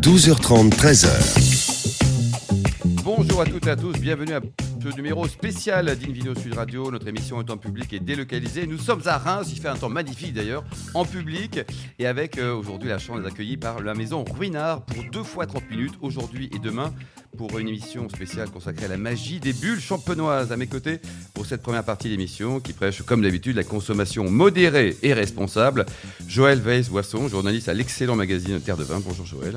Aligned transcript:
12h30, 0.00 0.70
13h. 0.70 1.10
Bonjour 3.04 3.42
à 3.42 3.44
toutes 3.44 3.66
et 3.66 3.70
à 3.70 3.76
tous, 3.76 3.92
bienvenue 3.98 4.32
à 4.32 4.40
numéro 4.88 5.28
spécial 5.28 5.86
d'Invino 5.96 6.34
Sud 6.34 6.54
Radio. 6.54 6.90
Notre 6.90 7.06
émission 7.06 7.40
est 7.40 7.50
en 7.50 7.56
public 7.56 7.92
et 7.92 8.00
délocalisée. 8.00 8.66
Nous 8.66 8.78
sommes 8.78 9.02
à 9.06 9.18
Reims, 9.18 9.48
il 9.52 9.60
fait 9.60 9.68
un 9.68 9.76
temps 9.76 9.88
magnifique 9.88 10.32
d'ailleurs, 10.32 10.64
en 10.94 11.04
public, 11.04 11.60
et 11.98 12.06
avec 12.06 12.38
euh, 12.38 12.54
aujourd'hui 12.54 12.88
la 12.88 12.98
chance 12.98 13.18
d'être 13.18 13.32
accueillis 13.32 13.56
par 13.56 13.80
la 13.80 13.94
maison 13.94 14.24
Ruinard 14.24 14.82
pour 14.82 15.04
deux 15.12 15.22
fois 15.22 15.46
30 15.46 15.70
minutes, 15.70 15.94
aujourd'hui 16.00 16.50
et 16.54 16.58
demain, 16.58 16.92
pour 17.36 17.58
une 17.58 17.68
émission 17.68 18.08
spéciale 18.08 18.50
consacrée 18.50 18.86
à 18.86 18.88
la 18.88 18.96
magie 18.96 19.38
des 19.38 19.52
bulles 19.52 19.80
champenoises. 19.80 20.52
À 20.52 20.56
mes 20.56 20.66
côtés, 20.66 21.00
pour 21.34 21.46
cette 21.46 21.62
première 21.62 21.84
partie 21.84 22.08
d'émission, 22.08 22.60
qui 22.60 22.72
prêche 22.72 23.02
comme 23.02 23.22
d'habitude 23.22 23.56
la 23.56 23.64
consommation 23.64 24.30
modérée 24.30 24.96
et 25.02 25.12
responsable, 25.12 25.86
Joël 26.26 26.60
Weiss-Boisson, 26.60 27.28
journaliste 27.28 27.68
à 27.68 27.74
l'excellent 27.74 28.16
magazine 28.16 28.60
Terre 28.60 28.76
de 28.76 28.84
Vin. 28.84 29.00
Bonjour 29.00 29.26
Joël. 29.26 29.56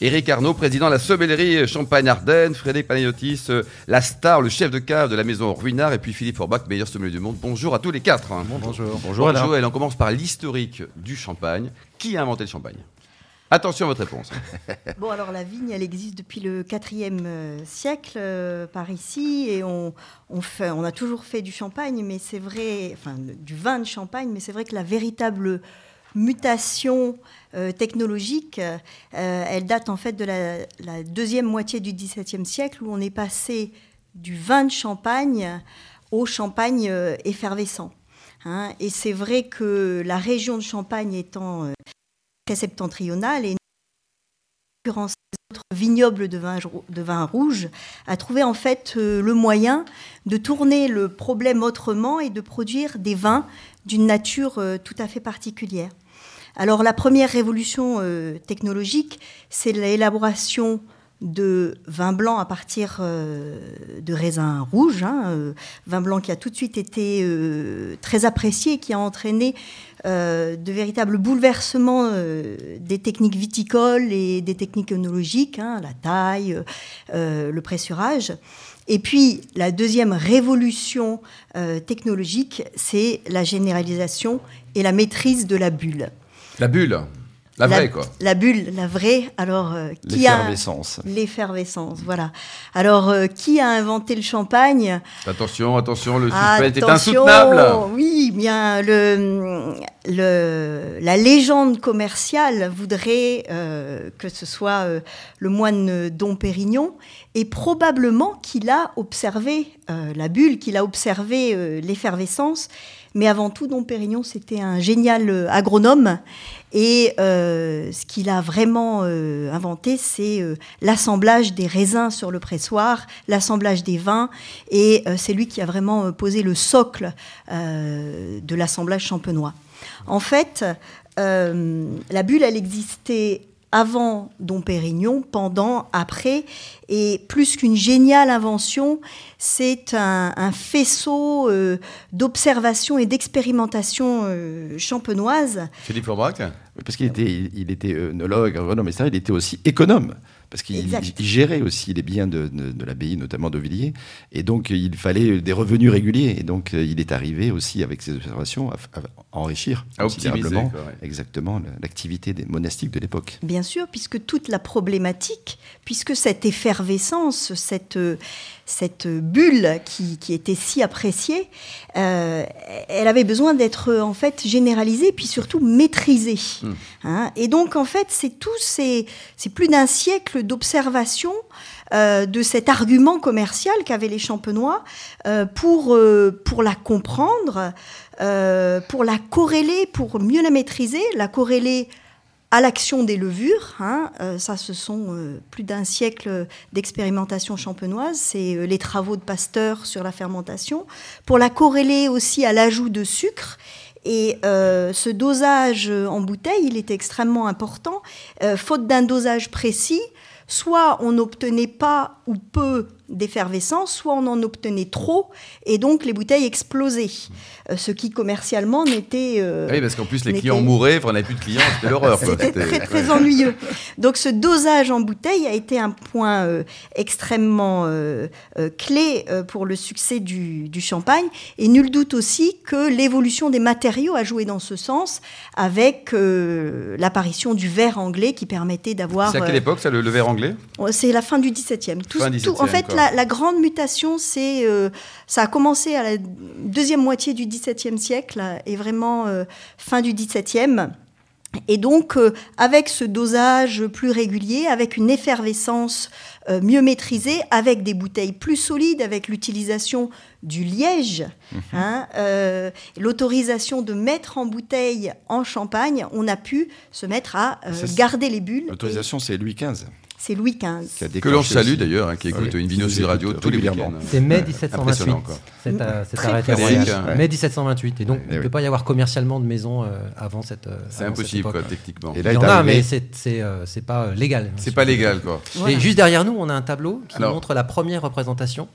Éric 0.00 0.28
Arnaud, 0.28 0.54
président 0.54 0.86
de 0.86 0.92
la 0.92 1.00
sommellerie 1.00 1.66
Champagne-Ardenne, 1.66 2.54
Frédéric 2.54 2.86
Panayotis, 2.86 3.46
euh, 3.50 3.64
la 3.88 4.00
star, 4.00 4.40
le 4.40 4.48
chef 4.48 4.70
de 4.70 4.78
cave 4.78 5.10
de 5.10 5.16
la 5.16 5.24
maison 5.24 5.52
Ruinard, 5.54 5.92
et 5.92 5.98
puis 5.98 6.12
Philippe 6.12 6.36
Forbach, 6.36 6.68
meilleur 6.68 6.86
sommelier 6.86 7.10
du 7.10 7.18
monde. 7.18 7.36
Bonjour 7.42 7.74
à 7.74 7.80
tous 7.80 7.90
les 7.90 8.00
quatre. 8.00 8.28
Bonjour. 8.44 9.00
Bonjour 9.02 9.34
Joël, 9.34 9.64
on 9.64 9.70
commence 9.72 9.96
par 9.96 10.12
l'historique 10.12 10.84
du 10.94 11.16
champagne. 11.16 11.72
Qui 11.98 12.16
a 12.16 12.22
inventé 12.22 12.44
le 12.44 12.48
champagne? 12.48 12.76
Attention 13.50 13.86
à 13.86 13.88
votre 13.88 14.04
réponse. 14.04 14.30
Bon, 14.98 15.10
alors 15.10 15.32
la 15.32 15.42
vigne, 15.42 15.70
elle 15.70 15.82
existe 15.82 16.16
depuis 16.16 16.38
le 16.38 16.62
4e 16.62 17.18
euh, 17.24 17.58
siècle 17.64 18.12
euh, 18.16 18.68
par 18.68 18.90
ici 18.90 19.48
et 19.50 19.64
on, 19.64 19.94
on, 20.30 20.40
fait, 20.40 20.70
on 20.70 20.84
a 20.84 20.92
toujours 20.92 21.24
fait 21.24 21.42
du 21.42 21.50
champagne, 21.50 22.04
mais 22.04 22.18
c'est 22.20 22.38
vrai, 22.38 22.92
enfin 22.92 23.16
du 23.18 23.56
vin 23.56 23.80
de 23.80 23.84
champagne, 23.84 24.28
mais 24.32 24.38
c'est 24.38 24.52
vrai 24.52 24.64
que 24.64 24.76
la 24.76 24.84
véritable 24.84 25.60
mutation 26.14 27.18
euh, 27.54 27.72
technologique, 27.72 28.58
euh, 28.58 28.78
elle 29.12 29.66
date 29.66 29.88
en 29.88 29.96
fait 29.96 30.12
de 30.12 30.24
la, 30.24 31.02
deuxième 31.02 31.46
moitié 31.46 31.80
du 31.80 31.92
XVIIe 31.92 32.44
siècle 32.44 32.84
où 32.84 32.92
on 32.92 33.00
est 33.00 33.10
passé 33.10 33.72
du 34.14 34.36
vin 34.36 34.64
de 34.64 34.70
champagne 34.70 35.62
au 36.10 36.26
champagne 36.26 36.88
euh, 36.90 37.16
effervescent. 37.24 37.90
hein. 38.44 38.72
et 38.80 38.90
c'est 38.90 39.12
vrai 39.12 39.44
que 39.44 40.02
la 40.04 40.18
région 40.18 40.56
de 40.56 40.62
Champagne 40.62 41.14
étant 41.14 41.72
très 42.46 42.56
septentrionale 42.56 43.44
et 43.44 43.56
l'occurrence 44.84 45.14
les 45.32 45.56
autres 45.56 45.64
vignobles 45.74 46.28
de 46.28 46.38
vin, 46.38 46.58
de 46.88 47.02
vin 47.02 47.24
rouge, 47.24 47.68
a 48.06 48.16
trouvé 48.16 48.42
en 48.42 48.54
fait 48.54 48.94
le 48.96 49.32
moyen 49.34 49.84
de 50.26 50.36
tourner 50.36 50.88
le 50.88 51.08
problème 51.08 51.62
autrement 51.62 52.20
et 52.20 52.30
de 52.30 52.40
produire 52.40 52.98
des 52.98 53.14
vins 53.14 53.46
d'une 53.88 54.06
nature 54.06 54.58
euh, 54.58 54.78
tout 54.78 54.94
à 54.98 55.08
fait 55.08 55.18
particulière. 55.18 55.90
Alors 56.54 56.82
la 56.82 56.92
première 56.92 57.30
révolution 57.30 57.96
euh, 57.98 58.38
technologique, 58.38 59.18
c'est 59.50 59.72
l'élaboration 59.72 60.80
de 61.20 61.78
vin 61.86 62.12
blanc 62.12 62.38
à 62.38 62.44
partir 62.44 62.98
euh, 63.00 63.58
de 64.00 64.12
raisins 64.12 64.64
rouges, 64.70 65.02
hein, 65.02 65.52
vin 65.88 66.00
blanc 66.00 66.20
qui 66.20 66.30
a 66.30 66.36
tout 66.36 66.48
de 66.48 66.54
suite 66.54 66.78
été 66.78 67.26
très 68.00 68.24
apprécié, 68.24 68.74
et 68.74 68.78
qui 68.78 68.92
a 68.92 69.00
entraîné 69.00 69.56
de 70.04 70.72
véritables 70.72 71.18
bouleversements 71.18 72.08
des 72.78 72.98
techniques 73.00 73.34
viticoles 73.34 74.12
et 74.12 74.42
des 74.42 74.54
techniques 74.54 74.92
œnologiques, 74.92 75.58
hein, 75.58 75.80
la 75.82 75.92
taille, 75.92 76.62
le 77.12 77.60
pressurage. 77.62 78.32
Et 78.88 78.98
puis 78.98 79.42
la 79.54 79.70
deuxième 79.70 80.12
révolution 80.12 81.20
euh, 81.56 81.78
technologique, 81.78 82.64
c'est 82.74 83.20
la 83.28 83.44
généralisation 83.44 84.40
et 84.74 84.82
la 84.82 84.92
maîtrise 84.92 85.46
de 85.46 85.56
la 85.56 85.70
bulle. 85.70 86.10
La 86.58 86.68
bulle, 86.68 86.98
la 87.58 87.66
vraie 87.66 87.90
quoi. 87.90 88.04
La 88.20 88.34
bulle, 88.34 88.72
la 88.74 88.86
vraie. 88.86 89.30
Alors, 89.36 89.74
euh, 89.74 89.88
qui 90.08 90.26
a 90.26 90.36
L'effervescence. 90.36 91.00
l'effervescence 91.04 91.98
Voilà. 92.04 92.32
Alors, 92.74 93.08
euh, 93.08 93.26
qui 93.26 93.60
a 93.60 93.68
inventé 93.68 94.14
le 94.14 94.22
champagne? 94.22 95.00
Attention, 95.26 95.76
attention, 95.76 96.18
le 96.18 96.30
suspense 96.30 96.60
est 96.60 96.78
Attention, 96.78 97.26
insoutenable. 97.26 97.92
Oui, 97.94 98.32
bien 98.34 98.80
le, 98.82 99.74
la 100.08 101.16
légende 101.16 101.80
commerciale 101.80 102.70
voudrait 102.74 103.44
euh, 103.50 104.10
que 104.18 104.28
ce 104.28 104.46
soit 104.46 104.84
euh, 104.84 105.00
le 105.38 105.50
moine 105.50 106.08
Dom 106.08 106.36
Pérignon 106.38 106.94
et 107.34 107.44
probablement 107.44 108.34
qu'il 108.42 108.70
a 108.70 108.92
observé 108.96 109.66
euh, 109.90 110.12
la 110.16 110.28
bulle, 110.28 110.58
qu'il 110.58 110.76
a 110.76 110.84
observé 110.84 111.80
l'effervescence. 111.82 112.68
Mais 113.14 113.26
avant 113.26 113.50
tout, 113.50 113.66
Dom 113.66 113.84
Pérignon, 113.84 114.22
c'était 114.22 114.60
un 114.60 114.80
génial 114.80 115.48
agronome. 115.50 116.18
Et 116.72 117.14
ce 117.16 118.06
qu'il 118.06 118.28
a 118.28 118.42
vraiment 118.42 119.02
inventé, 119.02 119.96
c'est 119.96 120.44
l'assemblage 120.82 121.54
des 121.54 121.66
raisins 121.66 122.10
sur 122.10 122.30
le 122.30 122.38
pressoir, 122.38 123.06
l'assemblage 123.26 123.82
des 123.82 123.96
vins. 123.96 124.28
Et 124.70 125.04
c'est 125.16 125.32
lui 125.32 125.48
qui 125.48 125.62
a 125.62 125.66
vraiment 125.66 126.12
posé 126.12 126.42
le 126.42 126.54
socle 126.54 127.12
de 127.50 128.54
l'assemblage 128.54 129.06
champenois. 129.06 129.54
En 130.06 130.20
fait, 130.20 130.64
euh, 131.18 131.84
la 132.10 132.22
bulle, 132.22 132.42
elle 132.42 132.56
existait 132.56 133.42
avant 133.70 134.30
Dom 134.40 134.62
Pérignon, 134.62 135.22
pendant, 135.30 135.88
après, 135.92 136.44
et 136.88 137.20
plus 137.28 137.56
qu'une 137.56 137.76
géniale 137.76 138.30
invention, 138.30 139.00
c'est 139.36 139.92
un, 139.92 140.32
un 140.34 140.52
faisceau 140.52 141.50
euh, 141.50 141.76
d'observation 142.12 142.98
et 142.98 143.04
d'expérimentation 143.04 144.22
euh, 144.24 144.78
champenoise. 144.78 145.68
Philippe 145.82 146.06
Oui, 146.08 146.82
Parce 146.84 146.96
qu'il 146.96 147.06
était, 147.06 147.30
il, 147.54 147.70
était 147.70 147.94
œnologue, 147.94 148.56
agronome, 148.56 148.88
etc. 148.88 149.04
Il 149.08 149.16
était 149.16 149.32
aussi 149.32 149.60
économe. 149.66 150.14
Parce 150.50 150.62
qu'il 150.62 150.88
gérait 151.18 151.60
aussi 151.60 151.92
les 151.92 152.02
biens 152.02 152.26
de, 152.26 152.48
de, 152.48 152.72
de 152.72 152.84
l'abbaye, 152.86 153.16
notamment 153.18 153.50
d'Auvilliers. 153.50 153.92
Et 154.32 154.42
donc, 154.42 154.70
il 154.70 154.96
fallait 154.96 155.40
des 155.42 155.52
revenus 155.52 155.90
réguliers. 155.90 156.36
Et 156.38 156.42
donc, 156.42 156.72
euh, 156.72 156.82
il 156.82 157.00
est 157.00 157.12
arrivé 157.12 157.50
aussi, 157.50 157.82
avec 157.82 158.00
ses 158.00 158.12
observations, 158.12 158.70
à, 158.70 158.76
à 158.94 159.00
enrichir 159.32 159.84
À 159.98 160.04
considérablement 160.04 160.70
quoi, 160.70 160.80
ouais. 160.80 160.94
exactement 161.02 161.58
la- 161.58 161.70
l'activité 161.82 162.32
des 162.32 162.46
monastiques 162.46 162.90
de 162.90 162.98
l'époque. 162.98 163.38
Bien 163.42 163.62
sûr, 163.62 163.86
puisque 163.88 164.24
toute 164.24 164.48
la 164.48 164.58
problématique, 164.58 165.58
puisque 165.84 166.16
cette 166.16 166.46
effervescence, 166.46 167.52
cette, 167.54 167.96
euh, 167.98 168.16
cette 168.64 169.06
bulle 169.06 169.80
qui, 169.84 170.16
qui 170.18 170.32
était 170.32 170.54
si 170.54 170.82
appréciée, 170.82 171.48
euh, 171.96 172.44
elle 172.88 173.08
avait 173.08 173.24
besoin 173.24 173.52
d'être 173.54 173.94
en 173.96 174.14
fait 174.14 174.42
généralisée, 174.46 175.12
puis 175.12 175.26
surtout 175.26 175.60
maîtrisée. 175.60 176.38
Mm. 176.62 176.72
Hein. 177.04 177.32
Et 177.36 177.48
donc 177.48 177.76
en 177.76 177.84
fait, 177.84 178.06
c'est 178.08 178.38
tout 178.38 178.48
ces, 178.60 179.06
c'est 179.36 179.50
plus 179.52 179.68
d'un 179.68 179.86
siècle 179.86 180.37
d'observation 180.42 181.32
euh, 181.94 182.26
de 182.26 182.42
cet 182.42 182.68
argument 182.68 183.18
commercial 183.18 183.74
qu'avaient 183.84 184.08
les 184.08 184.18
champenois 184.18 184.84
euh, 185.26 185.46
pour, 185.46 185.94
euh, 185.94 186.38
pour 186.44 186.62
la 186.62 186.74
comprendre, 186.74 187.72
pour 188.88 189.04
la 189.04 189.16
corréler, 189.30 189.86
pour 189.86 190.20
mieux 190.20 190.42
la 190.42 190.50
maîtriser, 190.50 191.00
la 191.14 191.28
corréler 191.28 191.88
à 192.50 192.60
l'action 192.60 193.04
des 193.04 193.16
levures. 193.16 193.76
hein. 193.78 194.10
Ça, 194.38 194.56
ce 194.56 194.72
sont 194.72 195.38
plus 195.52 195.62
d'un 195.62 195.84
siècle 195.84 196.48
d'expérimentation 196.72 197.56
champenoise. 197.56 198.16
C'est 198.16 198.66
les 198.66 198.78
travaux 198.78 199.14
de 199.14 199.22
Pasteur 199.22 199.86
sur 199.86 200.02
la 200.02 200.10
fermentation. 200.10 200.84
Pour 201.26 201.38
la 201.38 201.48
corréler 201.48 202.08
aussi 202.08 202.44
à 202.44 202.52
l'ajout 202.52 202.88
de 202.88 203.04
sucre. 203.04 203.56
Et 204.04 204.38
ce 204.42 205.10
dosage 205.10 205.88
en 205.88 206.20
bouteille, 206.20 206.64
il 206.64 206.76
était 206.76 206.94
extrêmement 206.94 207.46
important. 207.46 208.02
Faute 208.56 208.88
d'un 208.88 209.02
dosage 209.02 209.48
précis, 209.52 210.02
soit 210.48 210.98
on 211.00 211.12
n'obtenait 211.12 211.68
pas 211.68 212.22
ou 212.26 212.34
peu 212.34 212.88
d'effervescence, 213.08 213.92
soit 213.92 214.14
on 214.14 214.26
en 214.26 214.42
obtenait 214.42 214.84
trop, 214.86 215.28
et 215.66 215.78
donc 215.78 216.04
les 216.04 216.12
bouteilles 216.12 216.44
explosaient. 216.44 217.10
Euh, 217.70 217.76
ce 217.76 217.90
qui 217.90 218.10
commercialement 218.10 218.84
n'était 218.84 219.36
euh, 219.38 219.66
Ah 219.70 219.74
Oui, 219.74 219.80
parce 219.80 219.94
qu'en 219.94 220.04
plus 220.04 220.24
les 220.24 220.32
clients 220.34 220.60
mouraient, 220.60 221.00
on 221.04 221.12
n'avait 221.12 221.22
plus 221.24 221.34
de 221.34 221.40
clients, 221.40 221.60
c'était 221.76 221.90
l'horreur. 221.90 222.18
c'était 222.18 222.52
très 222.52 222.80
très 222.80 223.10
ennuyeux. 223.10 223.54
Donc 223.98 224.16
ce 224.16 224.28
dosage 224.28 224.90
en 224.90 225.00
bouteille 225.00 225.46
a 225.46 225.52
été 225.52 225.78
un 225.78 225.90
point 225.90 226.44
euh, 226.44 226.62
extrêmement 226.96 227.84
euh, 227.86 228.28
clé 228.78 229.24
pour 229.48 229.66
le 229.66 229.76
succès 229.76 230.20
du, 230.20 230.68
du 230.68 230.80
champagne. 230.80 231.26
Et 231.58 231.68
nul 231.68 231.90
doute 231.90 232.14
aussi 232.14 232.56
que 232.64 232.88
l'évolution 232.90 233.50
des 233.50 233.58
matériaux 233.58 234.14
a 234.14 234.24
joué 234.24 234.44
dans 234.44 234.58
ce 234.58 234.76
sens 234.76 235.20
avec 235.56 236.10
l'apparition 236.98 237.54
du 237.54 237.68
verre 237.68 237.98
anglais 237.98 238.32
qui 238.32 238.46
permettait 238.46 238.94
d'avoir... 238.94 239.32
C'est 239.32 239.42
à 239.42 239.46
quelle 239.46 239.56
époque 239.56 239.80
ça, 239.80 239.90
le, 239.90 240.00
le 240.00 240.10
verre 240.10 240.28
anglais? 240.28 240.54
C'est 240.90 241.12
la 241.12 241.22
fin 241.22 241.38
du 241.38 241.50
XVIIe. 241.50 241.98
Tout, 242.08 242.18
Fin 242.18 242.30
tout- 242.30 242.50
en 242.58 242.66
17e, 242.66 242.68
fait, 242.68 242.82
quoi. 242.86 242.94
La, 242.98 243.12
la 243.12 243.24
grande 243.24 243.58
mutation, 243.60 244.18
c'est 244.18 244.66
euh, 244.66 244.90
ça 245.26 245.42
a 245.42 245.46
commencé 245.46 245.94
à 245.94 246.02
la 246.02 246.16
deuxième 246.18 247.02
moitié 247.02 247.34
du 247.34 247.46
XVIIe 247.46 247.98
siècle 247.98 248.42
et 248.66 248.76
vraiment 248.76 249.26
euh, 249.26 249.44
fin 249.76 250.02
du 250.02 250.12
XVIIe. 250.12 250.88
Et 251.66 251.78
donc, 251.78 252.16
euh, 252.16 252.32
avec 252.56 252.88
ce 252.88 253.04
dosage 253.04 253.86
plus 253.86 254.10
régulier, 254.10 254.66
avec 254.66 254.96
une 254.96 255.10
effervescence 255.10 256.10
euh, 256.48 256.60
mieux 256.60 256.82
maîtrisée, 256.82 257.40
avec 257.50 257.82
des 257.82 257.94
bouteilles 257.94 258.32
plus 258.32 258.56
solides, 258.56 259.00
avec 259.00 259.28
l'utilisation 259.28 260.10
du 260.42 260.62
liège, 260.62 261.24
hein, 261.72 262.06
euh, 262.16 262.70
l'autorisation 262.98 263.82
de 263.82 263.94
mettre 263.94 264.38
en 264.38 264.46
bouteille 264.46 265.12
en 265.28 265.42
champagne, 265.42 266.06
on 266.12 266.28
a 266.28 266.36
pu 266.36 266.68
se 266.92 267.06
mettre 267.06 267.34
à 267.34 267.60
garder 267.96 268.28
les 268.28 268.40
bulles. 268.40 268.66
L'autorisation, 268.68 269.18
c'est 269.18 269.36
Louis 269.36 269.54
XV. 269.54 269.86
C'est 270.20 270.34
Louis 270.34 270.58
XV. 270.60 271.08
qui 271.08 271.18
a 271.18 271.20
Que 271.20 271.28
l'on 271.28 271.42
salue 271.44 271.74
d'ailleurs, 271.74 272.08
hein, 272.08 272.16
qui 272.16 272.28
écoute 272.28 272.50
Oui. 272.52 272.64
une 272.64 272.88
Sud 272.88 273.02
nous 273.02 273.06
Radio 273.06 273.32
tous 273.32 273.50
les 273.50 273.58
week-ends. 273.58 273.92
C'est 274.06 274.20
mai 274.20 274.36
Ouais, 274.38 274.42
1728. 274.46 274.80
impressionnant, 274.82 275.20
quoi. 275.20 275.34
Cet, 275.62 275.80
euh, 275.80 276.04
arrêté. 276.24 276.54
Ouais. 276.54 277.16
Mai 277.16 277.28
1728. 277.28 278.00
Et 278.00 278.04
donc, 278.04 278.18
Eh 278.28 278.32
il 278.32 278.36
ne 278.38 278.42
peut 278.42 278.50
pas 278.50 278.60
y 278.60 278.66
avoir 278.66 278.82
commercialement 278.84 279.38
de 279.38 279.46
maison 279.46 279.84
euh, 279.84 279.86
avant 280.16 280.42
cette. 280.42 280.66
euh, 280.66 280.76
C'est 280.90 281.04
impossible, 281.04 281.50
quoi, 281.50 281.62
techniquement. 281.62 282.14
Et 282.14 282.22
là 282.22 282.32
Il 282.32 282.34
y 282.34 282.38
en 282.38 282.42
a, 282.42 282.62
mais 282.64 282.82
c'est 282.82 283.14
c'est, 283.14 283.40
euh, 283.42 283.64
c'est 283.64 283.84
pas 283.86 284.12
légal. 284.14 284.50
C'est 284.56 284.74
pas 284.74 284.84
légal, 284.84 285.20
quoi. 285.20 285.40
Et 285.68 285.78
juste 285.78 285.96
derrière 285.96 286.24
nous, 286.24 286.34
on 286.36 286.48
a 286.48 286.54
un 286.54 286.62
tableau 286.62 287.02
qui 287.08 287.20
montre 287.22 287.54
la 287.54 287.62
première 287.64 288.02
représentation. 288.02 288.68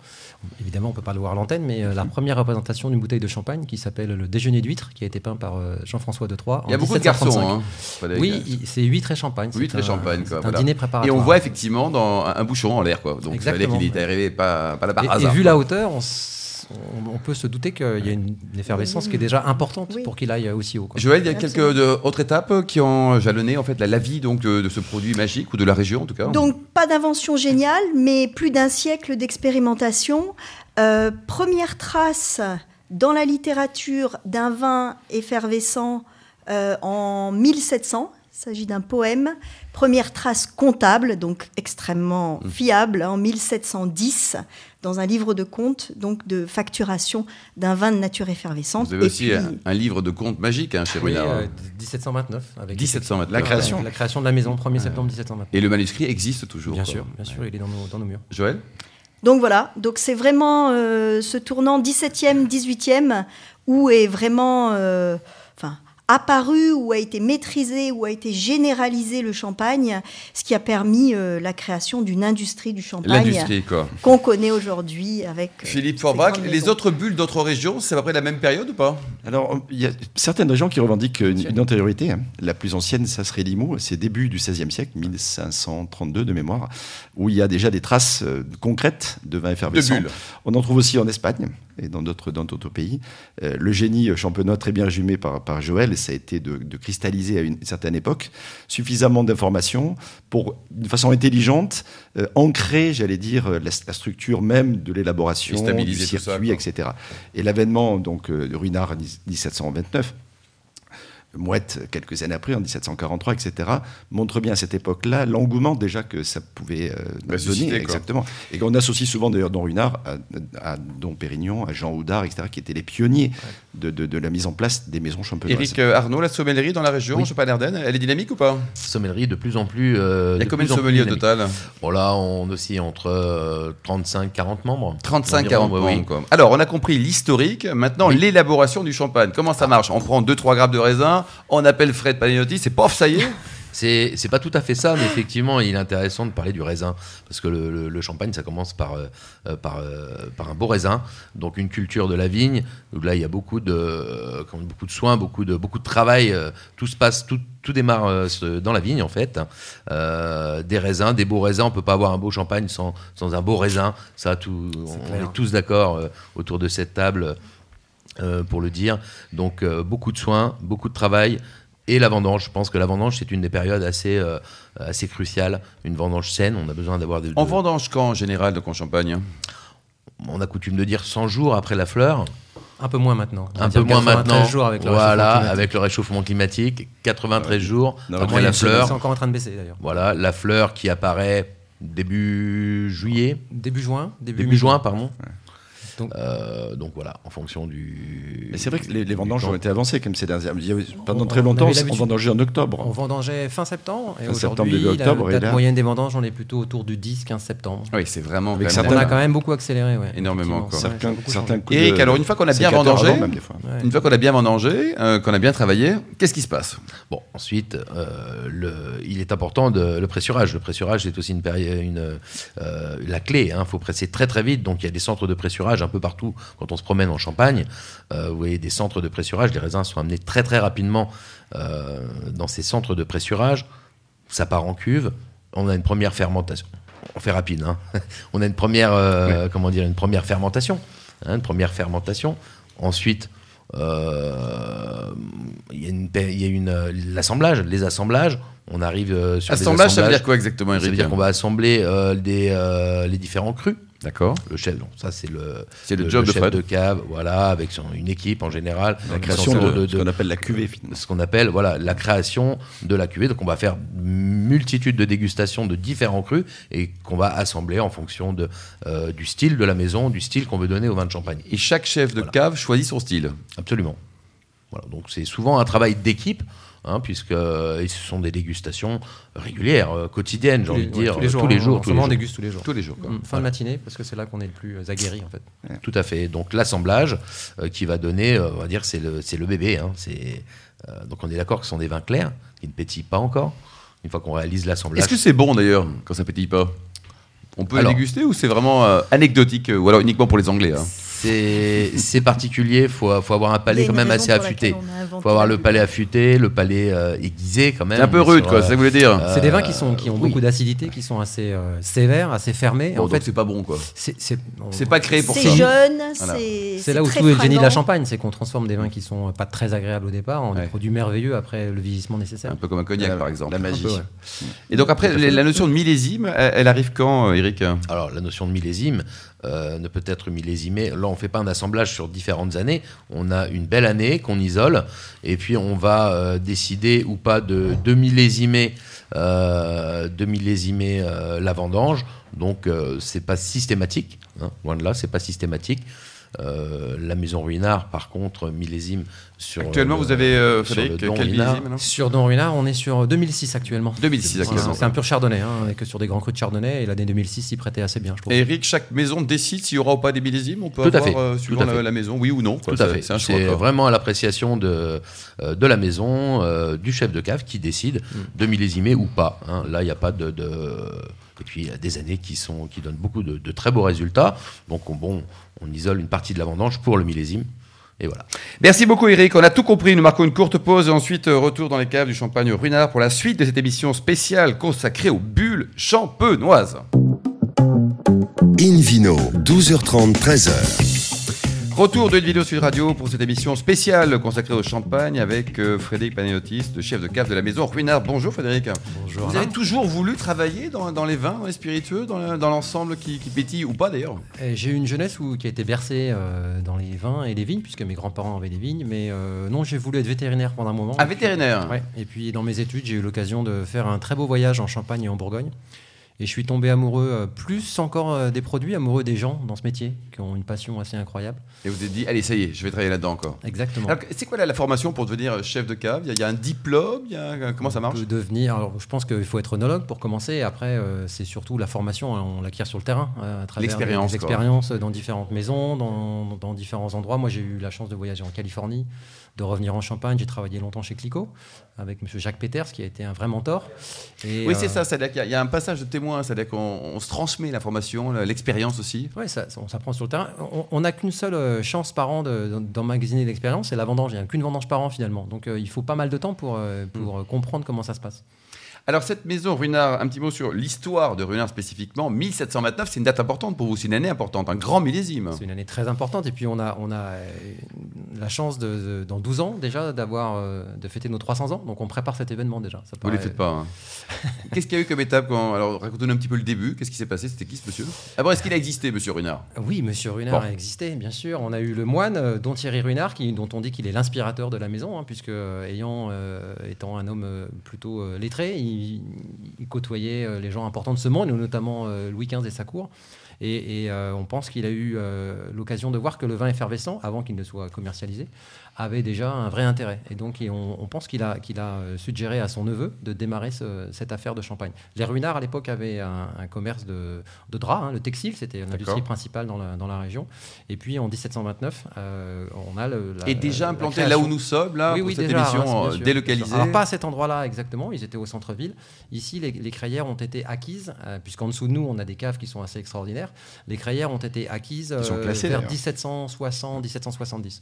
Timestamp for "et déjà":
513.30-513.66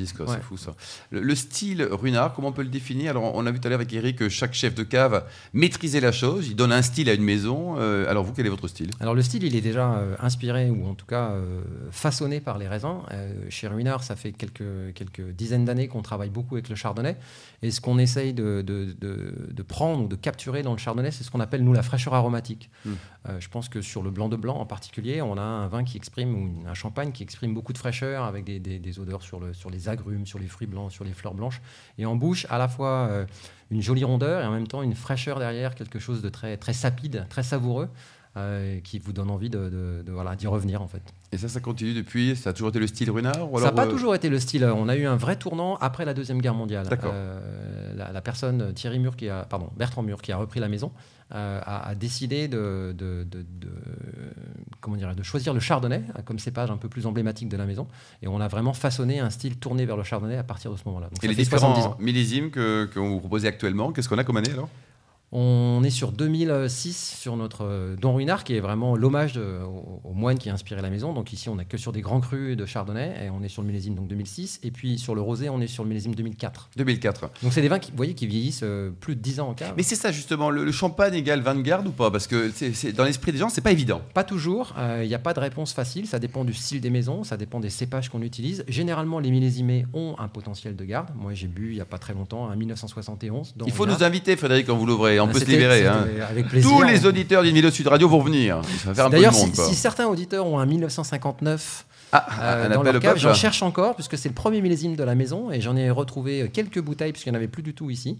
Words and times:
1770, 0.00 0.12
quoi, 0.12 0.26
c'est 0.34 0.42
fou 0.42 0.56
ça. 0.56 0.74
Le, 1.10 1.20
le 1.20 1.34
style 1.34 1.82
Ruinard, 1.90 2.34
comment 2.34 2.48
on 2.48 2.52
peut 2.52 2.62
le 2.62 2.68
définir? 2.68 3.10
Alors, 3.10 3.34
on 3.34 3.46
a 3.46 3.50
vu 3.50 3.60
tout 3.60 3.66
à 3.66 3.70
l'heure 3.70 3.78
avec 3.78 3.92
Eric 3.92 4.16
que 4.16 4.28
chaque 4.28 4.54
chef 4.54 4.74
de 4.74 4.82
cave 4.82 5.24
maîtrisait 5.52 6.00
la 6.00 6.12
chose, 6.12 6.48
il 6.48 6.56
donne 6.56 6.72
un 6.72 6.82
style 6.82 7.08
à 7.08 7.14
une 7.14 7.22
maison. 7.24 7.76
Euh, 7.78 8.08
alors, 8.08 8.24
vous, 8.24 8.32
quel 8.32 8.46
est 8.46 8.50
votre 8.50 8.68
style? 8.68 8.90
Alors 9.00 9.14
le 9.14 9.22
style, 9.22 9.44
il 9.44 9.54
est 9.56 9.60
déjà 9.60 9.94
euh, 9.94 10.16
inspiré 10.20 10.70
ou 10.70 10.86
en 10.86 10.94
tout 10.94 11.06
cas 11.06 11.30
euh, 11.30 11.62
façonné 11.90 12.40
par 12.40 12.58
les 12.58 12.68
raisins. 12.68 13.00
Chez 13.48 13.68
Ruinard, 13.68 14.02
ça 14.02 14.16
fait 14.16 14.32
quelques, 14.32 14.94
quelques 14.94 15.30
dizaines 15.32 15.64
d'années 15.64 15.88
qu'on 15.88 16.02
travaille 16.02 16.30
beaucoup 16.30 16.54
avec 16.54 16.68
le 16.68 16.76
chardonnay. 16.76 17.16
Et 17.62 17.70
ce 17.70 17.80
qu'on 17.80 17.98
essaye 17.98 18.32
de, 18.32 18.62
de- 18.62 18.96
de- 18.98 19.48
de 19.52 19.62
prendre 19.62 20.04
ou 20.04 20.08
de 20.08 20.16
capturer 20.16 20.62
dans 20.62 20.72
le 20.72 20.78
chardonnay, 20.78 21.10
c'est 21.10 21.24
ce 21.24 21.30
qu'on 21.30 21.40
appelle 21.40 21.62
nous 21.62 21.72
la 21.74 21.82
fraîcheur 21.82 22.14
aromatique. 22.14 22.70
Mm. 22.86 22.90
Euh, 23.28 23.40
je 23.40 23.48
pense 23.50 23.68
que 23.68 23.82
sur 23.82 24.02
le 24.02 24.10
blanc 24.10 24.28
de 24.28 24.36
blanc, 24.36 24.40
blanc 24.54 24.62
en 24.62 24.64
particulier, 24.66 25.20
on 25.20 25.36
a 25.36 25.42
un 25.42 25.68
vin 25.68 25.84
qui 25.84 25.98
exprime, 25.98 26.34
ou 26.34 26.66
un 26.66 26.72
champagne 26.72 27.12
qui 27.12 27.22
exprime 27.22 27.52
beaucoup 27.52 27.74
de 27.74 27.78
fraîcheur, 27.78 28.24
avec 28.24 28.44
des, 28.44 28.58
des- 28.58 28.78
des 28.78 28.98
odeurs 28.98 29.20
sur, 29.20 29.38
le, 29.40 29.52
sur 29.52 29.68
les 29.68 29.90
agrumes, 29.90 30.24
sur 30.24 30.38
les 30.38 30.46
fruits 30.48 30.66
blancs, 30.66 30.90
sur 30.90 31.04
les 31.04 31.12
fleurs 31.12 31.34
blanches. 31.34 31.60
Et 31.98 32.06
en 32.06 32.16
bouche, 32.16 32.46
à 32.48 32.56
la 32.56 32.68
fois 32.68 33.08
euh, 33.10 33.26
une 33.70 33.82
jolie 33.82 34.04
rondeur 34.04 34.42
et 34.42 34.46
en 34.46 34.52
même 34.52 34.66
temps 34.66 34.82
une 34.82 34.94
fraîcheur 34.94 35.38
derrière, 35.38 35.74
quelque 35.74 35.98
chose 35.98 36.22
de 36.22 36.30
très, 36.30 36.56
très 36.56 36.72
sapide, 36.72 37.26
très 37.28 37.42
savoureux, 37.42 37.90
euh, 38.36 38.78
qui 38.80 38.98
vous 39.00 39.12
donne 39.12 39.28
envie 39.30 39.50
de, 39.50 39.58
de- 39.68 40.02
de, 40.06 40.12
voilà, 40.12 40.36
d'y 40.36 40.46
revenir 40.46 40.82
en 40.82 40.86
fait. 40.88 41.02
Et 41.32 41.36
ça, 41.38 41.48
ça 41.48 41.60
continue 41.60 41.94
depuis 41.94 42.36
Ça 42.36 42.50
a 42.50 42.52
toujours 42.52 42.68
été 42.70 42.78
le 42.78 42.86
style 42.86 43.10
Runard 43.10 43.52
ou 43.52 43.56
Ça 43.58 43.62
n'a 43.64 43.68
alors, 43.68 43.74
pas 43.74 43.86
euh, 43.86 43.90
toujours 43.90 44.14
été 44.14 44.28
le 44.28 44.38
style. 44.38 44.64
On 44.64 44.88
a 44.88 44.96
eu 44.96 45.06
un 45.06 45.16
vrai 45.16 45.36
tournant 45.36 45.76
après 45.80 46.04
la 46.04 46.14
Deuxième 46.14 46.40
Guerre 46.40 46.54
mondiale. 46.54 46.86
D'accord. 46.88 47.12
Euh, 47.14 47.92
la, 47.96 48.12
la 48.12 48.20
personne, 48.20 48.72
Thierry 48.74 48.98
Mur, 49.00 49.16
qui 49.16 49.28
a, 49.28 49.44
pardon, 49.44 49.70
Bertrand 49.76 50.02
Mur, 50.02 50.22
qui 50.22 50.30
a 50.32 50.36
repris 50.36 50.60
la 50.60 50.68
maison, 50.68 50.92
euh, 51.32 51.60
a, 51.64 51.88
a 51.88 51.94
décidé 51.94 52.48
de, 52.48 52.94
comment 54.80 54.96
dirais, 54.96 55.14
de 55.14 55.22
choisir 55.22 55.54
le 55.54 55.60
chardonnay 55.60 56.02
comme 56.24 56.38
cépage 56.38 56.70
un 56.70 56.76
peu 56.76 56.88
plus 56.88 57.06
emblématique 57.06 57.48
de 57.48 57.56
la 57.56 57.66
maison. 57.66 57.86
Et 58.22 58.28
on 58.28 58.40
a 58.40 58.48
vraiment 58.48 58.72
façonné 58.72 59.20
un 59.20 59.30
style 59.30 59.56
tourné 59.58 59.86
vers 59.86 59.96
le 59.96 60.02
chardonnay 60.04 60.36
à 60.36 60.44
partir 60.44 60.70
de 60.72 60.76
ce 60.76 60.82
moment-là. 60.86 61.08
Donc 61.08 61.22
Et 61.24 61.28
les 61.28 61.34
fait 61.34 61.44
70 61.44 61.74
différents 61.76 61.96
millésimes 62.00 62.50
que, 62.50 62.86
que 62.86 62.98
vous 62.98 63.18
proposez 63.20 63.48
actuellement, 63.48 63.92
qu'est-ce 63.92 64.08
qu'on 64.08 64.18
a 64.18 64.24
comme 64.24 64.36
année 64.36 64.50
alors? 64.52 64.68
On 65.32 65.82
est 65.84 65.90
sur 65.90 66.10
2006 66.10 67.16
sur 67.18 67.36
notre 67.36 67.64
euh, 67.64 67.94
Don 67.96 68.14
Ruinard, 68.14 68.42
qui 68.42 68.56
est 68.56 68.60
vraiment 68.60 68.96
l'hommage 68.96 69.36
au, 69.38 70.00
au 70.02 70.12
moine 70.12 70.38
qui 70.38 70.50
a 70.50 70.52
inspiré 70.54 70.82
la 70.82 70.90
maison. 70.90 71.12
Donc 71.12 71.32
ici, 71.32 71.48
on 71.48 71.56
n'est 71.56 71.64
que 71.64 71.76
sur 71.76 71.92
des 71.92 72.00
grands 72.00 72.20
crus 72.20 72.56
de 72.56 72.66
Chardonnay, 72.66 73.26
et 73.26 73.30
on 73.30 73.40
est 73.42 73.48
sur 73.48 73.62
le 73.62 73.68
millésime 73.68 73.94
donc 73.94 74.08
2006. 74.08 74.58
Et 74.64 74.72
puis 74.72 74.98
sur 74.98 75.14
le 75.14 75.20
rosé, 75.20 75.48
on 75.48 75.60
est 75.60 75.68
sur 75.68 75.84
le 75.84 75.88
millésime 75.88 76.14
2004. 76.16 76.70
2004. 76.76 77.30
Donc 77.42 77.52
c'est 77.52 77.62
des 77.62 77.68
vins 77.68 77.78
qui, 77.78 77.92
vous 77.92 77.96
voyez, 77.96 78.14
qui 78.14 78.26
vieillissent 78.26 78.62
euh, 78.64 78.90
plus 78.90 79.14
de 79.14 79.20
10 79.20 79.38
ans 79.40 79.48
en 79.50 79.54
cave. 79.54 79.74
Mais 79.76 79.84
c'est 79.84 79.94
ça 79.94 80.10
justement, 80.10 80.50
le, 80.50 80.64
le 80.64 80.72
champagne 80.72 81.14
égale 81.14 81.40
vin 81.42 81.54
de 81.54 81.62
garde 81.62 81.86
ou 81.86 81.92
pas? 81.92 82.10
Parce 82.10 82.26
que 82.26 82.50
c'est, 82.52 82.72
c'est- 82.72 82.92
dans 82.92 83.04
l'esprit 83.04 83.30
des 83.30 83.38
gens, 83.38 83.48
c'est 83.50 83.60
pas 83.60 83.72
évident. 83.72 84.00
Pas 84.14 84.24
toujours, 84.24 84.74
il 85.00 85.06
n'y 85.08 85.14
a 85.14 85.18
pas 85.20 85.32
de 85.32 85.38
réponse 85.40 85.72
facile, 85.72 86.06
ça 86.08 86.18
dépend 86.18 86.44
du 86.44 86.54
style 86.54 86.80
des 86.80 86.90
maisons, 86.90 87.22
ça 87.22 87.36
dépend 87.36 87.60
des 87.60 87.70
cépages 87.70 88.08
qu'on 88.08 88.22
utilise. 88.22 88.64
Généralement, 88.66 89.20
les 89.20 89.30
millésimés 89.30 89.86
ont 89.94 90.16
un 90.18 90.26
potentiel 90.26 90.74
de 90.74 90.84
garde. 90.84 91.10
Moi, 91.14 91.34
j'ai 91.34 91.46
bu 91.46 91.68
il 91.70 91.74
n'y 91.76 91.80
a 91.80 91.84
pas 91.84 91.98
très 91.98 92.14
longtemps 92.14 92.48
un 92.48 92.56
1971. 92.56 93.54
Don 93.56 93.66
Il 93.66 93.72
faut 93.72 93.84
Ruinard. 93.84 93.98
nous 94.00 94.04
inviter, 94.04 94.36
Frédéric, 94.36 94.66
quand 94.66 94.76
vous 94.76 94.86
l'ouvrez. 94.86 95.19
On 95.20 95.28
peut 95.28 95.40
se 95.40 95.44
libérer. 95.44 95.86
hein. 95.86 96.06
Avec 96.30 96.48
plaisir. 96.48 96.70
Tous 96.70 96.82
les 96.82 97.06
auditeurs 97.06 97.42
d'une 97.42 97.54
vidéo 97.54 97.70
Sud 97.70 97.86
Radio 97.88 98.08
vont 98.08 98.20
venir. 98.22 98.60
D'ailleurs, 99.10 99.34
si 99.34 99.74
certains 99.74 100.06
auditeurs 100.06 100.46
ont 100.46 100.58
un 100.58 100.66
1959 100.66 101.84
Ah, 102.12 102.26
Euh, 102.40 102.66
un 102.66 102.68
dans 102.70 102.80
appel 102.80 102.92
leur 102.92 102.96
au 102.96 102.98
cave, 103.00 103.18
j'en 103.18 103.34
cherche 103.34 103.62
encore 103.62 103.94
puisque 103.94 104.18
c'est 104.18 104.28
le 104.28 104.34
premier 104.34 104.60
millésime 104.60 104.96
de 104.96 105.04
la 105.04 105.14
maison 105.14 105.50
et 105.50 105.60
j'en 105.60 105.76
ai 105.76 105.90
retrouvé 105.90 106.50
quelques 106.52 106.80
bouteilles 106.80 107.12
puisqu'il 107.12 107.30
n'y 107.30 107.36
en 107.36 107.38
avait 107.38 107.48
plus 107.48 107.62
du 107.62 107.74
tout 107.74 107.90
ici. 107.90 108.18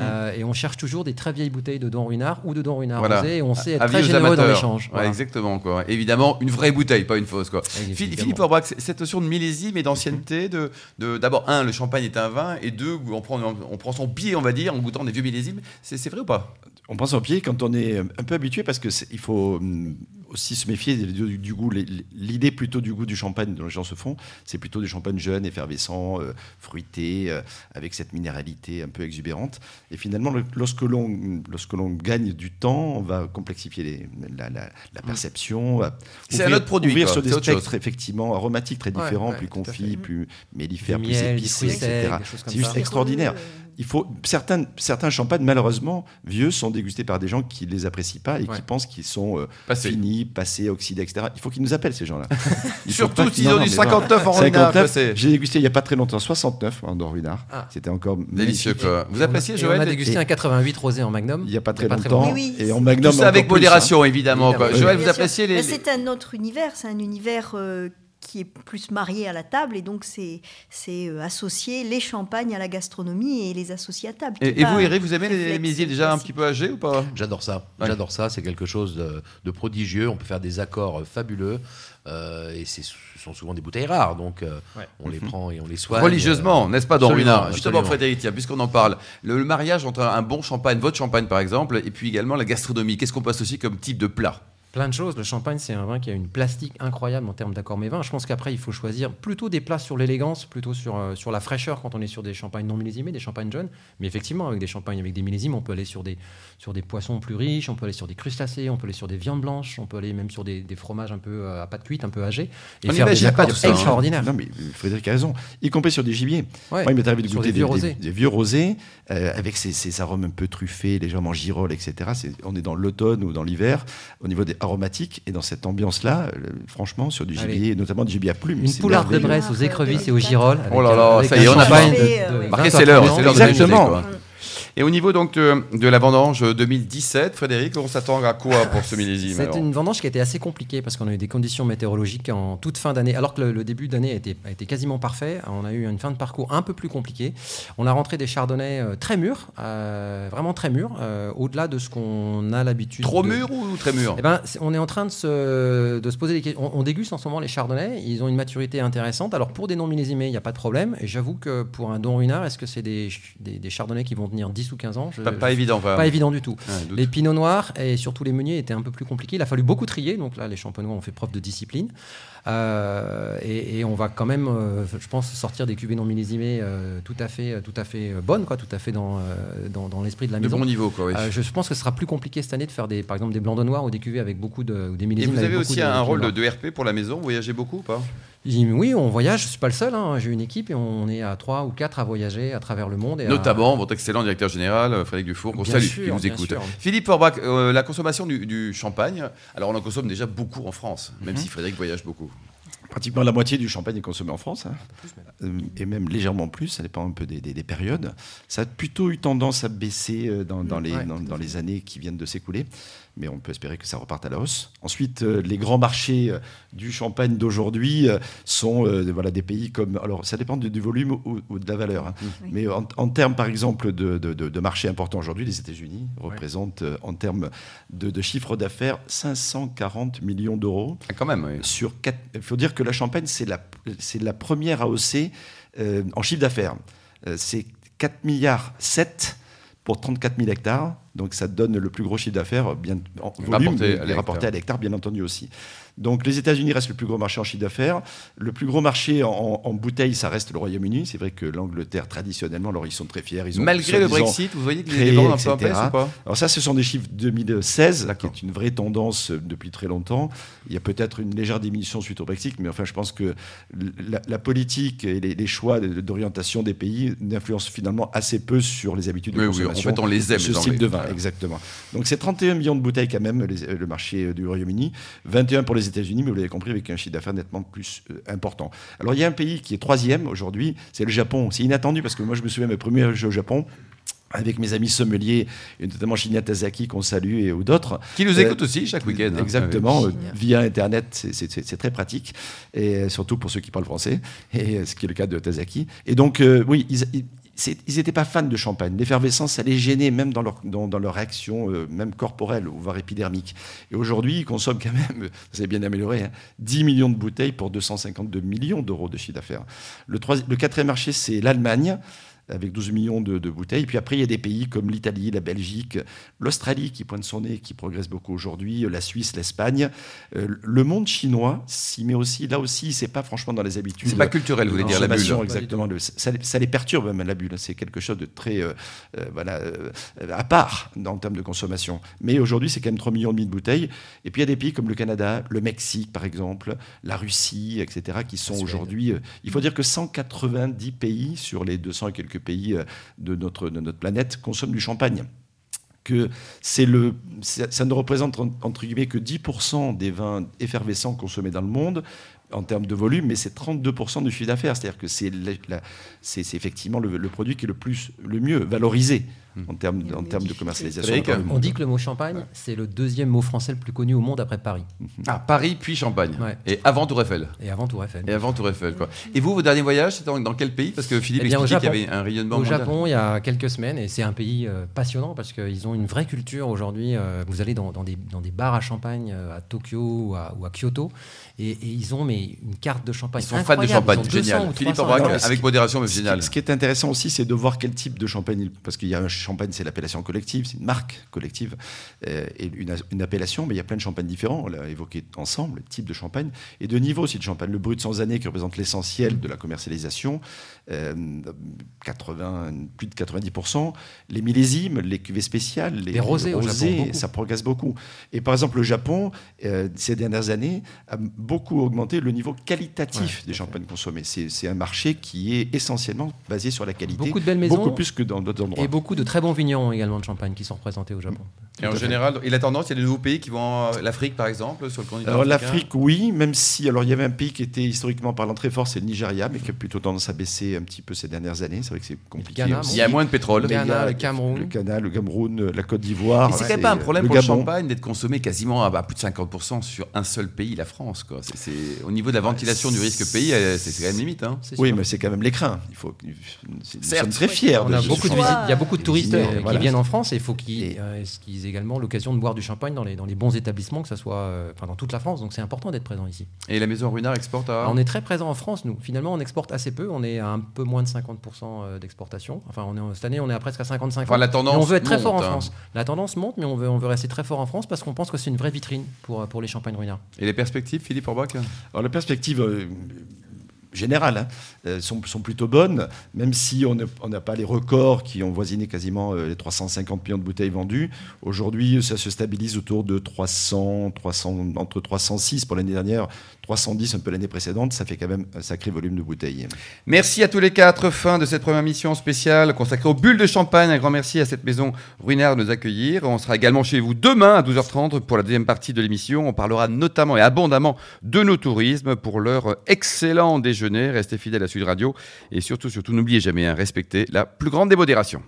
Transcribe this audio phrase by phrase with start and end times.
[0.00, 2.76] Euh, et on cherche toujours des très vieilles bouteilles de Don Ruinard ou de Don
[2.78, 3.20] Ruinard Voilà.
[3.20, 4.84] rosé et on sait être Avis très généreux dans l'échange.
[4.86, 5.08] Ouais, Voilà.
[5.08, 5.58] exactement.
[5.58, 5.84] Quoi.
[5.88, 7.50] Évidemment, une vraie bouteille, pas une fausse.
[7.50, 7.62] Quoi.
[7.62, 10.70] Philippe Orbach, cette notion de millésime et d'ancienneté, de,
[11.18, 13.40] d'abord, un, le champagne est un vin, et deux, on prend,
[13.70, 15.60] on prend son pied, on va dire, en goûtant des vieux millésimes.
[15.82, 16.54] C'est, vrai ou pas?
[16.88, 19.96] On prend son pied quand on est un peu habitué parce que il faut hum,
[20.28, 21.70] aussi se méfier du, du goût.
[22.12, 25.18] L'idée plutôt du goût du champagne dont les gens se font, c'est plutôt du champagne
[25.18, 27.40] jeune, effervescent, euh, fruité, euh,
[27.74, 29.60] avec cette minéralité un peu exubérante.
[29.90, 34.50] Et finalement, le- lorsque l'on lorsque l'on gagne du temps, on va complexifier les- la,
[34.50, 35.82] la- la perception.
[35.82, 35.96] à
[36.28, 37.12] C'est un autre produit, Ouvrir quoi.
[37.14, 37.74] sur des spectres chose.
[37.74, 39.96] effectivement aromatiques très différents, ouais, plus confits, fait.
[39.96, 42.08] plus mellifères, Du plus épicés, etc.
[42.46, 43.34] C'est juste extraordinaire.
[43.78, 48.20] Il faut certains certains champagnes malheureusement vieux sont dégustés par des gens qui les apprécient
[48.22, 48.56] pas et Ouais.
[48.56, 49.90] qui pensent qu'ils sont euh, Passé.
[49.90, 51.26] finis, passés, oxydés, etc.
[51.36, 52.26] Il faut qu'ils nous appellent ces gens-là.
[52.88, 54.00] Surtout s'ils ont du mais vraiment.
[54.00, 54.72] 59 en Ruinard.
[54.72, 55.12] 59, passé.
[55.14, 57.46] J'ai dégusté il y a pas très longtemps 69 en Ruinard.
[57.52, 57.66] Ah.
[57.70, 58.74] C'était encore Délicieux.
[58.74, 59.06] Quoi.
[59.10, 61.44] Vous appréciez, et Joël On a dégusté Et- un 88 rosé en Magnum.
[61.46, 62.32] Il y a pas très longtemps longtemps.
[62.32, 63.48] Oui, oui, et en Magnum Tout ça avec hein.
[63.48, 64.52] modération, évidemment.
[64.74, 65.54] Joël, vous appréciez les.
[65.56, 67.88] Mais C'est un autre univers, c'est un univers euh,
[68.28, 72.54] qui est plus marié à la table et donc c'est c'est euh, associer les champagnes
[72.54, 74.36] à la gastronomie et les associer à table.
[74.42, 77.04] Et, vous, Eric, vous aimez les, millésimes déjà un petit peu âgés ou pas?
[77.14, 77.64] J'adore ça.
[77.80, 77.86] Ouais.
[77.86, 78.28] J'adore ça.
[78.28, 80.08] C'est quelque chose de, de prodigieux.
[80.10, 81.58] On peut faire des accords fabuleux.
[82.06, 84.16] euh, et c'est- ce sont souvent des bouteilles rares.
[84.16, 84.88] Donc, euh, Ouais.
[85.00, 86.02] on les prend et on les soigne.
[86.02, 87.82] Religieusement, n'est-ce pas, dans Ruinard Justement.
[87.84, 91.38] Frédéric, tiens, puisqu'on en parle, le, le mariage entre un bon champagne, votre champagne par
[91.40, 94.40] exemple, et puis également la gastronomie, qu'est-ce qu'on peut associer comme type de plat?
[94.72, 95.16] Plein de choses.
[95.16, 98.02] Le champagne, c'est un vin qui a une plastique incroyable en termes d'accords mévins.
[98.02, 101.30] Je pense qu'après, il faut choisir plutôt des plats sur l'élégance, plutôt sur, euh, sur
[101.30, 103.68] la fraîcheur quand on est sur des champagnes non millésimés, des champagnes jeunes.
[103.98, 106.18] Mais effectivement, avec des champagnes avec des millésimes, on peut aller sur des,
[106.58, 109.08] sur des poissons plus riches, on peut aller sur des crustacés, on peut aller sur
[109.08, 111.66] des viandes blanches, on peut aller même sur des, des fromages un peu euh, à
[111.66, 112.50] pâte cuite, un peu âgés.
[112.84, 113.72] Et On faire des pas tout ça, hein.
[113.72, 114.22] extraordinaires.
[114.22, 115.32] Non, mais Frédéric a raison.
[115.62, 116.44] Y compris sur des gibiers.
[116.70, 116.82] Ouais.
[116.82, 117.94] Moi, il m'est arrivé de goûter des vieux des, rosés.
[117.94, 118.76] des vieux rosés
[119.10, 121.94] euh, avec ces, ces arômes un peu truffés, légèrement girolles, etc.
[122.44, 123.86] On est dans l'automne ou dans l'hiver
[124.20, 128.12] au niveau des aromatiques et dans cette ambiance-là, euh, franchement, sur du gibier, notamment du
[128.12, 128.64] gibier à plumes.
[128.64, 129.18] Une poularde de.
[129.18, 130.58] Bresse aux écrevisses et aux girolles.
[130.72, 133.22] Oh là là, ça y est, on a pas- Euh, 20 c'est l'heure, heures c'est
[133.22, 134.02] l'heure de Exactement.
[134.78, 138.84] Et au niveau donc de, de la vendange 2017, Frédéric, on s'attend à quoi pour
[138.84, 141.26] ce millésime C'est une vendange qui a été assez compliquée parce qu'on a eu des
[141.26, 144.52] conditions météorologiques en toute fin d'année, alors que le, le début d'année a été, a
[144.52, 145.40] été quasiment parfait.
[145.48, 147.34] On a eu une fin de parcours un peu plus compliquée.
[147.76, 151.80] On a rentré des chardonnays euh, très mûrs, euh, vraiment très mûrs, euh, au-delà de
[151.80, 153.04] ce qu'on a l'habitude.
[153.04, 156.10] Trop de- mûr ou très mûr eh ben, on est en train de se, de
[156.12, 156.72] se poser des questions.
[156.72, 158.00] On, on déguste en ce moment les chardonnays.
[158.06, 159.34] Ils ont une maturité intéressante.
[159.34, 160.94] Alors, pour des non millésimés, il n'y a pas de problème.
[161.00, 163.08] Et j'avoue que pour un don ruinard, est-ce que c'est des,
[163.40, 166.06] des chardonnays qui vont tenir 10 ou 15 ans Je- Pas, pas je- évident, pas
[166.06, 166.56] évident du tout.
[166.68, 166.94] Ouais.
[166.96, 169.36] Les pinots noirs et surtout les meuniers étaient un peu plus compliqués.
[169.36, 170.16] Il a fallu beaucoup trier.
[170.16, 171.88] Donc là, les champenois ont fait preuve de discipline.
[172.46, 176.60] Euh, et, et on va quand même, euh, je pense, sortir des cuvées non millésimées
[176.62, 179.18] euh, tout à fait, tout à fait bonnes, quoi, tout à fait dans,
[179.70, 180.58] dans, dans l'esprit de la De maison.
[180.58, 181.12] bon niveau, quoi, oui.
[181.30, 183.40] Je pense que ce sera plus compliqué cette année de faire des, par exemple des
[183.40, 185.32] blancs de noirs ou des cuvées avec beaucoup de ou des Et millésimes.
[185.32, 187.52] vous avec avez aussi de un rôle de, de RP pour la maison, vous voyagez
[187.52, 188.02] beaucoup ou pas?
[188.48, 189.42] Dit, Oui, on voyage.
[189.42, 189.94] Je suis pas le seul.
[189.94, 190.18] hein.
[190.18, 192.96] J'ai une équipe et on est à trois ou quatre à voyager à travers le
[192.96, 193.20] monde.
[193.20, 196.10] Et à- Notamment votre excellent directeur général, euh, Frédéric Dufour, qu'on Bien salue, sûr, qui
[196.12, 196.48] nous écoute.
[196.48, 196.62] sûr.
[196.78, 200.72] Philippe Orbach, euh, la consommation du, du champagne, alors on en consomme déjà beaucoup en
[200.72, 201.40] France, même Mhm.
[201.42, 202.30] si Frédéric voyage beaucoup.
[202.90, 204.72] pratiquement la moitié du champagne est consommé en France, hein.
[205.44, 208.14] Euh, et même légèrement plus, ça dépend un peu des, des- des périodes.
[208.48, 211.98] Ça a plutôt eu tendance à baisser dans, dans les, Ouais, dans, les années qui
[211.98, 212.64] viennent de s'écouler,
[213.18, 214.72] mais on peut espérer que ça reparte à la hausse.
[214.82, 216.38] Ensuite, euh, les grands marchés euh,
[216.72, 219.98] du champagne d'aujourd'hui euh, sont voilà, des pays comme...
[220.02, 222.14] Alors, ça dépend du, du volume ou, ou de la valeur, hein.
[222.42, 222.50] Oui.
[222.52, 226.82] mais en, en termes, par exemple, de, de, de- marchés importants aujourd'hui, les États-Unis représentent,
[227.02, 227.50] en termes
[227.90, 231.58] de, de chiffre d'affaires, 540 millions d'euros Ah, Quand même, oui.
[231.62, 233.60] sur quatre- Il faut dire que la Champagne, c'est la,
[233.98, 235.30] c'est la première AOC
[235.78, 236.76] euh, en chiffre d'affaires.
[237.26, 237.66] Euh, c'est
[237.98, 239.36] 4 milliards 7
[239.84, 240.96] pour 34 000 hectares.
[241.18, 244.16] Donc ça donne le plus gros chiffre d'affaires, bien en volume, Rapporté à l'hectare.
[244.16, 245.50] rapporté à l'hectare, bien entendu aussi.
[245.98, 248.00] Donc les États-Unis restent le plus gros marché en chiffre d'affaires.
[248.36, 251.06] Le plus gros marché en, en bouteille, ça reste le Royaume-Uni.
[251.06, 253.42] C'est vrai que l'Angleterre, traditionnellement, alors ils sont très fiers.
[253.46, 255.90] Ils ont Malgré le Brexit, vous voyez que les ventes un peu en baisse ou
[255.90, 256.08] pas?
[256.24, 259.86] Alors ça, ce sont des chiffres 2016, qui est une vraie tendance euh, depuis très
[259.86, 260.30] longtemps.
[260.68, 263.34] Il y a peut-être une légère diminution suite au Brexit, mais enfin, je pense que
[264.08, 268.96] la, la politique et les, les choix d'orientation des pays n'influencent finalement assez peu sur
[268.96, 269.90] les habitudes de Oui, oui, en consommation.
[269.90, 270.78] fait, on les aime, les ce style Anglais.
[270.78, 271.60] de vin, exactement.
[271.92, 274.92] Donc c'est 31 millions de bouteilles quand même, les- le marché euh, du Royaume-Uni,
[275.24, 278.20] 21 pour les États-Unis, mais vous l'avez compris, avec un chiffre d'affaires nettement plus euh,
[278.28, 278.70] important.
[279.00, 281.50] Alors il y a un pays qui est troisième aujourd'hui, c'est le Japon.
[281.50, 283.64] C'est inattendu parce que moi je me souviens mes premiers voyages au Japon
[284.30, 285.46] avec mes amis sommeliers,
[285.80, 287.98] et notamment Shinya Tazaki qu'on salue et ou d'autres.
[288.14, 289.32] Qui nous Euh, écoute aussi chaque week-end.
[289.34, 289.40] hein.
[289.42, 290.32] Exactement, euh, Shinya.
[290.34, 292.34] via Internet, c'est- très pratique,
[292.74, 294.20] et euh, surtout pour ceux qui parlent français,
[294.52, 295.86] et euh, ce qui est le cas de Tazaki.
[296.04, 297.24] Et donc, euh, oui, ils-
[297.66, 298.96] ils c'est- n'étaient pas fans de champagne.
[298.96, 303.54] L'effervescence, ça les gênait même dans leur, dans, leur réaction, euh, même corporelle, voire épidermique.
[303.90, 307.52] Et aujourd'hui, ils consomment quand même, ça s'est bien amélioré, hein, 10 millions de bouteilles
[307.52, 309.64] pour 252 millions d'euros de chiffre d'affaires.
[310.06, 310.18] Le,
[310.48, 311.98] le quatrième marché, c'est l'Allemagne
[312.48, 313.86] avec 12 millions de, de bouteilles.
[313.86, 315.98] Puis après, il y a des pays comme l'Italie, la Belgique,
[316.40, 319.90] l'Australie qui pointe son nez, qui progresse beaucoup aujourd'hui, la Suisse, l'Espagne.
[320.36, 322.46] Euh, le monde chinois s'y met aussi.
[322.48, 324.08] Là aussi, c'est pas franchement dans les habitudes.
[324.08, 325.16] C'est pas culturel, vous voulez dire, la bulle.
[325.16, 325.86] Consommation, Exactement.
[325.86, 327.52] Le- ça, les- ça les perturbe même la bulle.
[327.56, 328.72] C'est quelque chose de très euh,
[329.18, 329.90] euh, voilà, euh,
[330.32, 332.00] à part dans, en termes de consommation.
[332.20, 333.88] Mais aujourd'hui, c'est quand même 3 millions et demi de bouteilles.
[334.24, 337.16] Et puis il y a des pays comme le Canada, le Mexique par exemple, la
[337.16, 339.12] Russie, etc., qui sont aujourd'hui.
[339.12, 342.84] euh, il faut dire que 190 pays sur les 200 et quelques pays euh,
[343.18, 345.24] de notre, de notre planète consomment du champagne
[346.04, 346.30] que
[346.86, 351.66] le, ça ne représente en- entre guillemets que 10% des vins effervescents consommés dans le
[351.66, 352.02] monde
[352.50, 354.74] en termes de volume, mais c'est 32% du chiffre d'affaires.
[354.74, 359.26] C'est-à-dire que c'est effectivement le, le produit qui est le plus, le mieux valorisé
[359.68, 361.14] en termes, en de commercialisation.
[361.50, 364.20] On dit que le mot champagne, c'est le deuxième mot français le plus connu au
[364.20, 364.84] monde après Paris.
[365.26, 366.32] Ah, Paris puis Champagne.
[366.40, 366.56] Ouais.
[366.66, 367.48] Et avant Tour Eiffel.
[367.60, 368.24] Et avant Tour Eiffel.
[368.28, 369.08] Et avant Tour Eiffel, quoi.
[369.34, 370.90] Et vous, vos derniers voyages, c'était dans, dans quel pays?
[370.92, 372.80] Parce que Philippe Eh bien, expliquait qu'il y avait un rayonnement Au mondial.
[372.80, 375.94] Japon, il y a quelques semaines, et c'est un pays euh, passionnant parce qu'ils ont
[375.94, 377.16] une vraie culture aujourd'hui.
[377.16, 380.34] euh, vous allez dans, dans des, dans des bars à champagne euh, à Tokyo ou
[380.34, 381.10] à, ou à Kyoto,
[381.58, 383.42] et, et ils ont mais, une carte de champagne.
[383.42, 384.72] Ils sont fans de champagne, Ils ont 200 génial.
[384.74, 386.42] Philippe 300 Aubrac, avec modération, mais génial.
[386.42, 389.08] Ce qui est intéressant aussi, c'est de voir quel type de champagne, il- parce qu'il
[389.08, 391.76] y a un champagne, c'est l'appellation collective, c'est une marque collective,
[392.26, 395.24] euh, et une, appellation, mais il y a plein de champagnes différents, on l'a évoqué
[395.36, 397.70] ensemble, type de champagne, et de niveau aussi de champagne.
[397.72, 400.40] Le brut sans année qui représente l'essentiel de la commercialisation,
[402.04, 403.92] 80, plus de 90%,
[404.30, 407.12] les millésimes, les cuvées spéciales, les, Les rosés Japon, beaucoup.
[407.12, 407.94] ça progresse beaucoup.
[408.32, 409.30] Et par exemple, le Japon,
[409.64, 414.22] euh, ces dernières années, a beaucoup augmenté le niveau qualitatif des champagnes consommés.
[414.24, 417.18] C'est un marché qui est essentiellement basé sur la qualité.
[417.18, 417.76] Beaucoup de belles maisons.
[417.76, 418.84] Beaucoup plus que dans d'autres endroits.
[418.84, 421.42] Et beaucoup de très bons vignerons également de champagne qui sont représentés au Japon.
[421.80, 423.86] Et en général, et la tendance, il y a des nouveaux pays qui vont.
[423.94, 427.12] euh, L'Afrique, par exemple, sur le continent Alors l'Afrique, oui, même si alors il y
[427.12, 429.74] avait un pays qui était historiquement parlant très fort, c'est le Nigeria, mais qui a
[429.74, 431.80] plutôt tendance à baisser un petit peu ces dernières années.
[431.82, 432.62] C'est vrai que c'est compliqué.
[432.62, 432.80] Ghana.
[432.90, 433.62] Il y a moins de pétrole.
[433.62, 434.58] Le Ghana, le Cameroun.
[434.58, 436.54] le Ghana, le Cameroun, la Côte d'Ivoire.
[436.54, 439.14] C'est quand même pas un problème le pour le champagne d'être consommé quasiment à plus
[439.14, 441.22] de 50% sur un seul pays, la France.
[441.24, 441.40] Quoi.
[442.04, 444.42] Au niveau de la ventilation du risque pays, c'est, quand même limite.
[444.42, 444.58] Hein.
[444.78, 445.80] Oui, mais c'est quand même l'écrin.
[445.90, 446.14] Il faut.
[447.02, 447.30] Certes.
[447.30, 447.78] très fiers.
[447.78, 448.46] On de a ce beaucoup de champagne.
[448.46, 449.78] visi- il y a beaucoup de touristes euh, qui voilà.
[449.78, 452.62] viennent en France et il faut qu'ils euh, qu'ils aient également l'occasion de boire du
[452.62, 455.20] champagne dans les, dans les bons établissements, que ce soit euh, enfin, dans toute la
[455.20, 455.40] France.
[455.40, 456.46] Donc c'est important d'être présent ici.
[456.68, 457.80] Et la maison Ruinard exporte à.
[457.80, 458.96] Alors, on est très présent en France, nous.
[459.00, 460.08] Finalement, on exporte assez peu.
[460.10, 462.62] On est à un peu moins de 50% euh, d'exportation.
[462.68, 464.22] Enfin, on est, cette année, on est à presque à 55%.
[464.22, 465.50] Enfin, la tendance on veut être très monte, fort en hein.
[465.50, 465.72] France.
[465.94, 468.14] La tendance monte, mais on veut, on veut rester très fort en France parce qu'on
[468.14, 470.20] pense que c'est une vraie vitrine pour, pour les champagnes ruinards.
[470.38, 471.48] Et les perspectives, Philippe Orbach?
[471.92, 472.86] Alors la perspective, euh,
[473.92, 474.48] générales hein,
[474.86, 479.34] euh, sont, plutôt bonnes, même si on n'a pas les records qui ont voisiné quasiment
[479.34, 481.10] euh, les 350 millions de bouteilles vendues.
[481.42, 486.28] Aujourd'hui, ça se stabilise autour de 300, 300 entre 306 pour l'année dernière,
[486.62, 487.92] 310 un peu l'année précédente.
[487.92, 489.66] Ça fait quand même un sacré volume de bouteilles.
[490.06, 491.10] Merci à tous les quatre.
[491.10, 493.90] Fin de cette première mission spéciale consacrée aux bulles de champagne.
[493.90, 494.92] Un grand merci à cette maison
[495.24, 496.24] Ruinard de nous accueillir.
[496.24, 499.48] On sera également chez vous demain à 12h30 pour la deuxième partie de l'émission.
[499.48, 503.77] On parlera notamment et abondamment de nos tourismes pour leur excellent déjeuner.
[503.82, 505.14] Restez fidèles à Sud Radio
[505.50, 508.42] et surtout, surtout, n'oubliez jamais, hein, respecter la plus grande démodération.